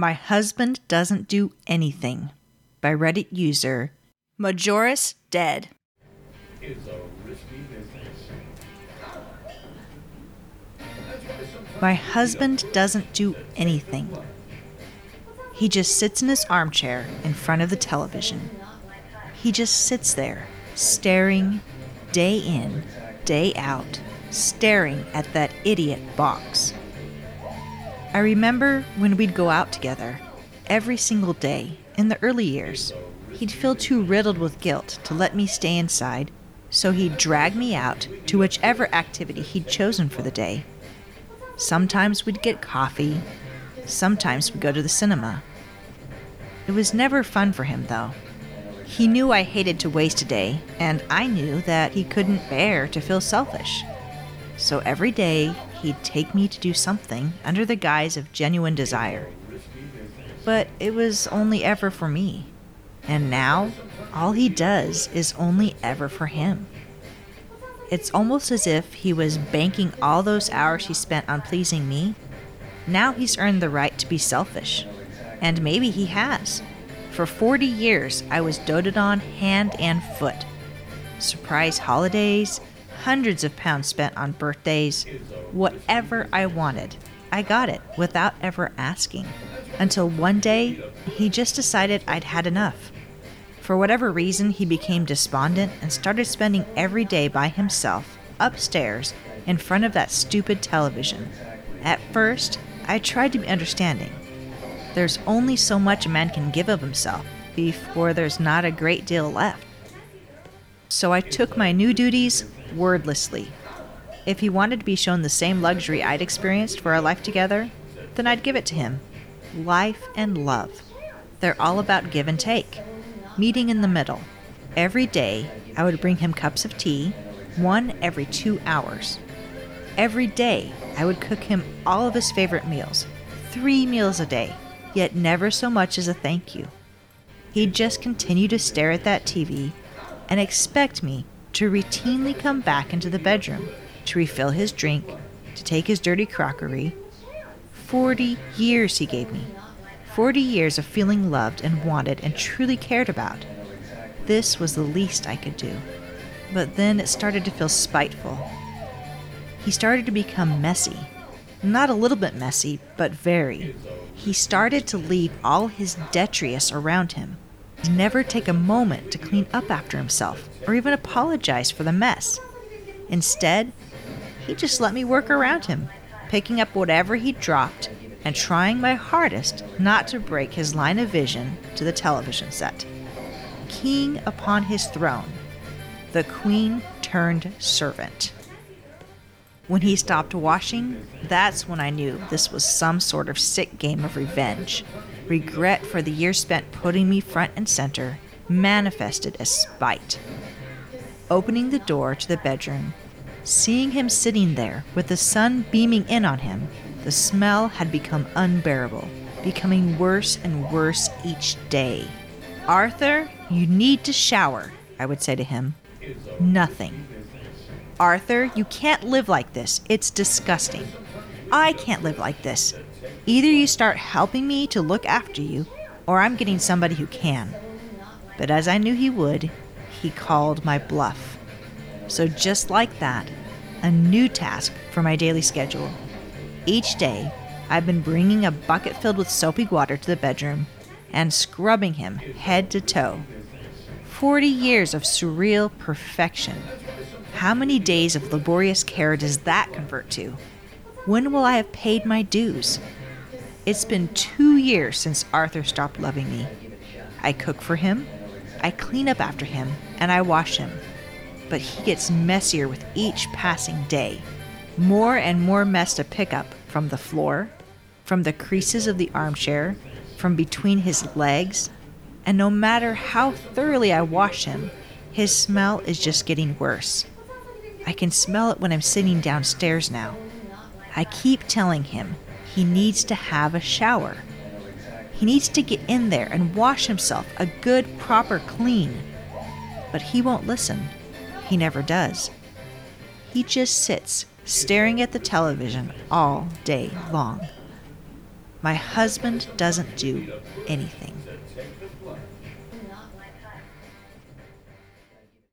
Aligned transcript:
My 0.00 0.14
Husband 0.14 0.80
Doesn't 0.88 1.28
Do 1.28 1.52
Anything 1.66 2.30
by 2.80 2.94
Reddit 2.94 3.26
user 3.30 3.92
Majoris 4.40 5.12
Dead. 5.28 5.68
My 11.82 11.92
husband 11.92 12.64
doesn't 12.72 13.12
do 13.12 13.36
anything. 13.56 14.08
He 15.52 15.68
just 15.68 15.98
sits 15.98 16.22
in 16.22 16.30
his 16.30 16.46
armchair 16.46 17.06
in 17.22 17.34
front 17.34 17.60
of 17.60 17.68
the 17.68 17.76
television. 17.76 18.48
He 19.34 19.52
just 19.52 19.84
sits 19.84 20.14
there, 20.14 20.46
staring 20.74 21.60
day 22.12 22.38
in, 22.38 22.84
day 23.26 23.52
out, 23.54 24.00
staring 24.30 25.04
at 25.12 25.30
that 25.34 25.52
idiot 25.62 26.00
box. 26.16 26.72
I 28.12 28.18
remember 28.18 28.84
when 28.96 29.16
we'd 29.16 29.34
go 29.34 29.50
out 29.50 29.72
together, 29.72 30.18
every 30.66 30.96
single 30.96 31.32
day, 31.34 31.78
in 31.96 32.08
the 32.08 32.20
early 32.22 32.44
years. 32.44 32.92
He'd 33.32 33.52
feel 33.52 33.76
too 33.76 34.02
riddled 34.02 34.36
with 34.36 34.60
guilt 34.60 34.98
to 35.04 35.14
let 35.14 35.36
me 35.36 35.46
stay 35.46 35.78
inside, 35.78 36.32
so 36.70 36.90
he'd 36.90 37.16
drag 37.16 37.54
me 37.54 37.74
out 37.76 38.08
to 38.26 38.38
whichever 38.38 38.92
activity 38.92 39.42
he'd 39.42 39.68
chosen 39.68 40.08
for 40.08 40.22
the 40.22 40.30
day. 40.32 40.64
Sometimes 41.56 42.26
we'd 42.26 42.42
get 42.42 42.60
coffee, 42.60 43.20
sometimes 43.86 44.52
we'd 44.52 44.60
go 44.60 44.72
to 44.72 44.82
the 44.82 44.88
cinema. 44.88 45.44
It 46.66 46.72
was 46.72 46.92
never 46.92 47.22
fun 47.22 47.52
for 47.52 47.64
him, 47.64 47.86
though. 47.86 48.10
He 48.84 49.06
knew 49.06 49.30
I 49.30 49.44
hated 49.44 49.78
to 49.80 49.90
waste 49.90 50.20
a 50.20 50.24
day, 50.24 50.60
and 50.80 51.04
I 51.08 51.28
knew 51.28 51.60
that 51.62 51.92
he 51.92 52.02
couldn't 52.02 52.50
bear 52.50 52.88
to 52.88 53.00
feel 53.00 53.20
selfish. 53.20 53.84
So 54.56 54.80
every 54.80 55.12
day, 55.12 55.54
he'd 55.82 56.02
take 56.02 56.34
me 56.34 56.48
to 56.48 56.60
do 56.60 56.72
something 56.74 57.32
under 57.44 57.64
the 57.64 57.76
guise 57.76 58.16
of 58.16 58.32
genuine 58.32 58.74
desire. 58.74 59.28
But 60.44 60.68
it 60.78 60.94
was 60.94 61.26
only 61.28 61.64
ever 61.64 61.90
for 61.90 62.08
me. 62.08 62.46
And 63.04 63.30
now, 63.30 63.72
all 64.14 64.32
he 64.32 64.48
does 64.48 65.08
is 65.14 65.34
only 65.38 65.74
ever 65.82 66.08
for 66.08 66.26
him. 66.26 66.66
It's 67.90 68.10
almost 68.12 68.50
as 68.50 68.66
if 68.66 68.94
he 68.94 69.12
was 69.12 69.36
banking 69.36 69.92
all 70.00 70.22
those 70.22 70.50
hours 70.50 70.86
he 70.86 70.94
spent 70.94 71.28
on 71.28 71.42
pleasing 71.42 71.88
me. 71.88 72.14
Now 72.86 73.12
he's 73.12 73.36
earned 73.36 73.60
the 73.60 73.68
right 73.68 73.96
to 73.98 74.08
be 74.08 74.18
selfish. 74.18 74.86
And 75.40 75.62
maybe 75.62 75.90
he 75.90 76.06
has. 76.06 76.62
For 77.10 77.26
40 77.26 77.66
years, 77.66 78.22
I 78.30 78.40
was 78.40 78.58
doted 78.58 78.96
on 78.96 79.20
hand 79.20 79.74
and 79.80 80.02
foot. 80.18 80.46
Surprise 81.18 81.78
holidays, 81.78 82.60
hundreds 83.02 83.44
of 83.44 83.56
pounds 83.56 83.88
spent 83.88 84.16
on 84.16 84.32
birthdays, 84.32 85.04
whatever 85.52 86.28
I 86.32 86.46
wanted. 86.46 86.96
I 87.32 87.42
got 87.42 87.68
it 87.68 87.80
without 87.96 88.34
ever 88.42 88.72
asking. 88.76 89.26
Until 89.78 90.08
one 90.08 90.40
day, 90.40 90.82
he 91.06 91.28
just 91.28 91.54
decided 91.54 92.04
I'd 92.06 92.24
had 92.24 92.46
enough. 92.46 92.92
For 93.60 93.76
whatever 93.76 94.10
reason, 94.10 94.50
he 94.50 94.64
became 94.64 95.04
despondent 95.04 95.72
and 95.80 95.92
started 95.92 96.24
spending 96.24 96.66
every 96.76 97.04
day 97.04 97.28
by 97.28 97.48
himself, 97.48 98.18
upstairs, 98.38 99.14
in 99.46 99.56
front 99.56 99.84
of 99.84 99.92
that 99.92 100.10
stupid 100.10 100.60
television. 100.60 101.30
At 101.82 102.00
first, 102.12 102.58
I 102.86 102.98
tried 102.98 103.32
to 103.32 103.38
be 103.38 103.46
understanding. 103.46 104.12
There's 104.94 105.18
only 105.26 105.56
so 105.56 105.78
much 105.78 106.04
a 106.04 106.10
man 106.10 106.30
can 106.30 106.50
give 106.50 106.68
of 106.68 106.80
himself 106.80 107.24
before 107.54 108.12
there's 108.12 108.40
not 108.40 108.64
a 108.64 108.70
great 108.70 109.06
deal 109.06 109.30
left. 109.30 109.64
So 110.88 111.12
I 111.12 111.20
took 111.20 111.56
my 111.56 111.70
new 111.70 111.94
duties 111.94 112.44
wordlessly. 112.74 113.52
If 114.26 114.40
he 114.40 114.48
wanted 114.48 114.80
to 114.80 114.86
be 114.86 114.96
shown 114.96 115.22
the 115.22 115.28
same 115.28 115.62
luxury 115.62 116.02
I'd 116.02 116.22
experienced 116.22 116.80
for 116.80 116.92
our 116.92 117.00
life 117.00 117.22
together, 117.22 117.70
then 118.14 118.26
I'd 118.26 118.42
give 118.42 118.56
it 118.56 118.66
to 118.66 118.74
him. 118.74 119.00
Life 119.56 120.02
and 120.14 120.44
love. 120.44 120.82
They're 121.40 121.60
all 121.60 121.78
about 121.78 122.10
give 122.10 122.28
and 122.28 122.38
take, 122.38 122.80
meeting 123.38 123.70
in 123.70 123.80
the 123.80 123.88
middle. 123.88 124.20
Every 124.76 125.06
day, 125.06 125.50
I 125.76 125.84
would 125.84 126.00
bring 126.00 126.18
him 126.18 126.34
cups 126.34 126.64
of 126.64 126.76
tea, 126.76 127.14
one 127.56 127.94
every 128.02 128.26
two 128.26 128.60
hours. 128.66 129.18
Every 129.96 130.26
day, 130.26 130.72
I 130.96 131.04
would 131.04 131.20
cook 131.20 131.40
him 131.40 131.64
all 131.86 132.06
of 132.06 132.14
his 132.14 132.30
favorite 132.30 132.66
meals, 132.68 133.06
three 133.50 133.86
meals 133.86 134.20
a 134.20 134.26
day, 134.26 134.54
yet 134.94 135.14
never 135.14 135.50
so 135.50 135.70
much 135.70 135.98
as 135.98 136.08
a 136.08 136.14
thank 136.14 136.54
you. 136.54 136.68
He'd 137.52 137.74
just 137.74 138.02
continue 138.02 138.48
to 138.48 138.58
stare 138.58 138.92
at 138.92 139.04
that 139.04 139.24
TV 139.24 139.72
and 140.28 140.38
expect 140.38 141.02
me 141.02 141.24
to 141.54 141.70
routinely 141.70 142.38
come 142.38 142.60
back 142.60 142.92
into 142.92 143.10
the 143.10 143.18
bedroom 143.18 143.68
to 144.06 144.18
refill 144.18 144.50
his 144.50 144.72
drink, 144.72 145.04
to 145.54 145.64
take 145.64 145.86
his 145.86 146.00
dirty 146.00 146.26
crockery. 146.26 146.94
Forty 147.72 148.38
years 148.56 148.98
he 148.98 149.06
gave 149.06 149.32
me. 149.32 149.44
Forty 150.14 150.40
years 150.40 150.78
of 150.78 150.84
feeling 150.84 151.30
loved 151.30 151.62
and 151.62 151.84
wanted 151.84 152.20
and 152.22 152.34
truly 152.34 152.76
cared 152.76 153.08
about. 153.08 153.44
This 154.26 154.58
was 154.58 154.74
the 154.74 154.82
least 154.82 155.26
I 155.26 155.36
could 155.36 155.56
do. 155.56 155.76
But 156.52 156.76
then 156.76 156.98
it 157.00 157.08
started 157.08 157.44
to 157.44 157.50
feel 157.50 157.68
spiteful. 157.68 158.38
He 159.64 159.70
started 159.70 160.06
to 160.06 160.12
become 160.12 160.60
messy. 160.60 160.96
Not 161.62 161.90
a 161.90 161.94
little 161.94 162.16
bit 162.16 162.34
messy, 162.34 162.80
but 162.96 163.12
very. 163.12 163.76
He 164.14 164.32
started 164.32 164.86
to 164.88 164.98
leave 164.98 165.32
all 165.44 165.68
his 165.68 165.96
detritus 166.10 166.72
around 166.72 167.12
him, 167.12 167.36
never 167.88 168.22
take 168.22 168.48
a 168.48 168.52
moment 168.52 169.10
to 169.12 169.18
clean 169.18 169.46
up 169.52 169.70
after 169.70 169.96
himself 169.96 170.48
or 170.66 170.74
even 170.74 170.92
apologize 170.92 171.70
for 171.70 171.84
the 171.84 171.92
mess. 171.92 172.38
Instead, 173.08 173.72
he 174.46 174.54
just 174.54 174.80
let 174.80 174.94
me 174.94 175.04
work 175.04 175.30
around 175.30 175.66
him, 175.66 175.88
picking 176.28 176.60
up 176.60 176.74
whatever 176.74 177.16
he 177.16 177.32
dropped 177.32 177.90
and 178.24 178.36
trying 178.36 178.80
my 178.80 178.94
hardest 178.94 179.64
not 179.78 180.06
to 180.08 180.20
break 180.20 180.52
his 180.52 180.74
line 180.74 180.98
of 180.98 181.08
vision 181.08 181.56
to 181.76 181.84
the 181.84 181.92
television 181.92 182.50
set. 182.50 182.84
King 183.68 184.20
upon 184.26 184.64
his 184.64 184.86
throne, 184.86 185.32
the 186.12 186.24
queen 186.24 186.82
turned 187.02 187.52
servant. 187.58 188.32
When 189.68 189.82
he 189.82 189.94
stopped 189.94 190.34
washing, 190.34 191.06
that's 191.22 191.68
when 191.68 191.78
I 191.78 191.90
knew 191.90 192.20
this 192.28 192.50
was 192.50 192.64
some 192.64 192.98
sort 192.98 193.28
of 193.28 193.38
sick 193.38 193.78
game 193.78 194.04
of 194.04 194.16
revenge. 194.16 194.84
Regret 195.30 195.86
for 195.86 196.02
the 196.02 196.10
years 196.10 196.40
spent 196.40 196.72
putting 196.72 197.08
me 197.08 197.20
front 197.20 197.52
and 197.54 197.68
center, 197.68 198.18
manifested 198.48 199.36
as 199.38 199.48
spite. 199.48 200.18
Opening 201.30 201.70
the 201.70 201.78
door 201.78 202.16
to 202.16 202.26
the 202.26 202.38
bedroom, 202.38 202.92
seeing 203.44 203.92
him 203.92 204.08
sitting 204.08 204.56
there 204.56 204.84
with 204.96 205.06
the 205.06 205.16
sun 205.16 205.64
beaming 205.70 206.04
in 206.08 206.24
on 206.24 206.40
him, 206.40 206.66
the 207.04 207.12
smell 207.12 207.68
had 207.68 207.92
become 207.92 208.26
unbearable, 208.34 209.06
becoming 209.44 209.96
worse 210.00 210.36
and 210.42 210.68
worse 210.72 211.08
each 211.24 211.56
day. 211.68 212.04
Arthur, 212.66 213.30
you 213.48 213.68
need 213.68 214.02
to 214.02 214.12
shower, 214.12 214.72
I 214.98 215.06
would 215.06 215.22
say 215.22 215.36
to 215.36 215.44
him. 215.44 215.76
Nothing. 216.40 217.06
Arthur, 218.00 218.50
you 218.56 218.64
can't 218.64 219.04
live 219.04 219.28
like 219.28 219.52
this. 219.52 219.80
It's 219.88 220.10
disgusting. 220.10 220.88
I 221.52 221.74
can't 221.74 222.02
live 222.02 222.18
like 222.18 222.42
this. 222.42 222.74
Either 223.26 223.46
you 223.46 223.66
start 223.66 223.96
helping 223.96 224.46
me 224.46 224.66
to 224.68 224.82
look 224.82 225.06
after 225.06 225.42
you, 225.42 225.66
or 226.06 226.20
I'm 226.20 226.36
getting 226.36 226.58
somebody 226.58 226.94
who 226.94 227.06
can. 227.06 227.54
But 228.38 228.50
as 228.50 228.66
I 228.66 228.78
knew 228.78 228.94
he 228.94 229.10
would, 229.10 229.50
he 230.00 230.10
called 230.10 230.64
my 230.64 230.78
bluff. 230.78 231.38
So, 232.08 232.26
just 232.26 232.70
like 232.70 232.98
that, 232.98 233.30
a 233.82 233.90
new 233.90 234.28
task 234.28 234.72
for 234.90 235.02
my 235.02 235.16
daily 235.16 235.42
schedule. 235.42 235.90
Each 236.66 236.96
day, 236.96 237.32
I've 237.68 237.86
been 237.86 238.00
bringing 238.00 238.44
a 238.44 238.50
bucket 238.50 238.96
filled 238.96 239.16
with 239.16 239.30
soapy 239.30 239.66
water 239.66 239.96
to 239.96 240.06
the 240.06 240.16
bedroom 240.16 240.66
and 241.12 241.32
scrubbing 241.32 241.94
him 241.94 242.16
head 242.16 242.70
to 242.70 242.80
toe. 242.80 243.20
40 244.04 244.46
years 244.46 244.92
of 244.92 245.02
surreal 245.02 245.70
perfection 245.78 246.56
how 247.40 247.54
many 247.54 247.78
days 247.78 248.16
of 248.16 248.34
laborious 248.34 248.84
care 248.84 249.16
does 249.16 249.38
that 249.38 249.72
convert 249.72 250.10
to? 250.10 250.36
When 251.06 251.32
will 251.32 251.44
I 251.44 251.56
have 251.56 251.72
paid 251.72 252.04
my 252.04 252.20
dues? 252.20 252.78
It's 253.64 253.86
been 253.86 254.08
two 254.08 254.58
years 254.58 254.98
since 254.98 255.24
Arthur 255.32 255.64
stopped 255.64 255.98
loving 255.98 256.30
me. 256.30 256.46
I 257.22 257.32
cook 257.32 257.62
for 257.62 257.76
him, 257.76 258.06
I 258.60 258.70
clean 258.70 259.08
up 259.08 259.18
after 259.18 259.46
him, 259.46 259.72
and 259.98 260.12
I 260.12 260.20
wash 260.20 260.58
him. 260.58 260.70
But 261.48 261.62
he 261.62 261.84
gets 261.84 262.10
messier 262.10 262.68
with 262.68 262.84
each 262.94 263.26
passing 263.32 263.82
day. 263.84 264.20
More 264.76 265.16
and 265.16 265.40
more 265.40 265.64
mess 265.64 265.94
to 265.94 266.04
pick 266.04 266.34
up 266.34 266.46
from 266.66 266.90
the 266.90 266.98
floor, 266.98 267.48
from 268.04 268.22
the 268.22 268.32
creases 268.34 268.86
of 268.86 268.98
the 268.98 269.10
armchair, 269.14 269.76
from 270.18 270.36
between 270.36 270.80
his 270.80 271.16
legs. 271.16 271.70
And 272.26 272.36
no 272.36 272.50
matter 272.50 272.92
how 272.92 273.32
thoroughly 273.32 273.90
I 273.90 274.02
wash 274.02 274.44
him, 274.44 274.70
his 275.10 275.34
smell 275.34 275.80
is 275.80 275.98
just 275.98 276.26
getting 276.26 276.58
worse. 276.58 277.06
I 277.86 277.94
can 277.94 278.10
smell 278.10 278.50
it 278.50 278.60
when 278.60 278.70
I'm 278.70 278.82
sitting 278.82 279.22
downstairs 279.22 279.90
now. 279.90 280.14
I 280.96 281.04
keep 281.04 281.44
telling 281.46 281.84
him 281.84 282.16
he 282.54 282.64
needs 282.64 283.04
to 283.04 283.14
have 283.14 283.54
a 283.54 283.60
shower. 283.60 284.16
He 285.12 285.26
needs 285.26 285.48
to 285.48 285.62
get 285.62 285.80
in 285.86 286.10
there 286.10 286.28
and 286.30 286.54
wash 286.54 286.86
himself 286.86 287.26
a 287.36 287.46
good, 287.46 287.98
proper 287.98 288.40
clean. 288.40 289.02
But 289.92 290.02
he 290.02 290.22
won't 290.22 290.46
listen. 290.46 290.88
He 291.46 291.56
never 291.56 291.82
does. 291.82 292.30
He 293.32 293.42
just 293.42 293.78
sits, 293.78 294.26
staring 294.44 295.00
at 295.00 295.12
the 295.12 295.18
television 295.18 295.92
all 296.10 296.48
day 296.64 296.90
long. 297.12 297.46
My 298.62 298.74
husband 298.74 299.46
doesn't 299.56 299.96
do 299.96 300.32
anything. 300.66 301.14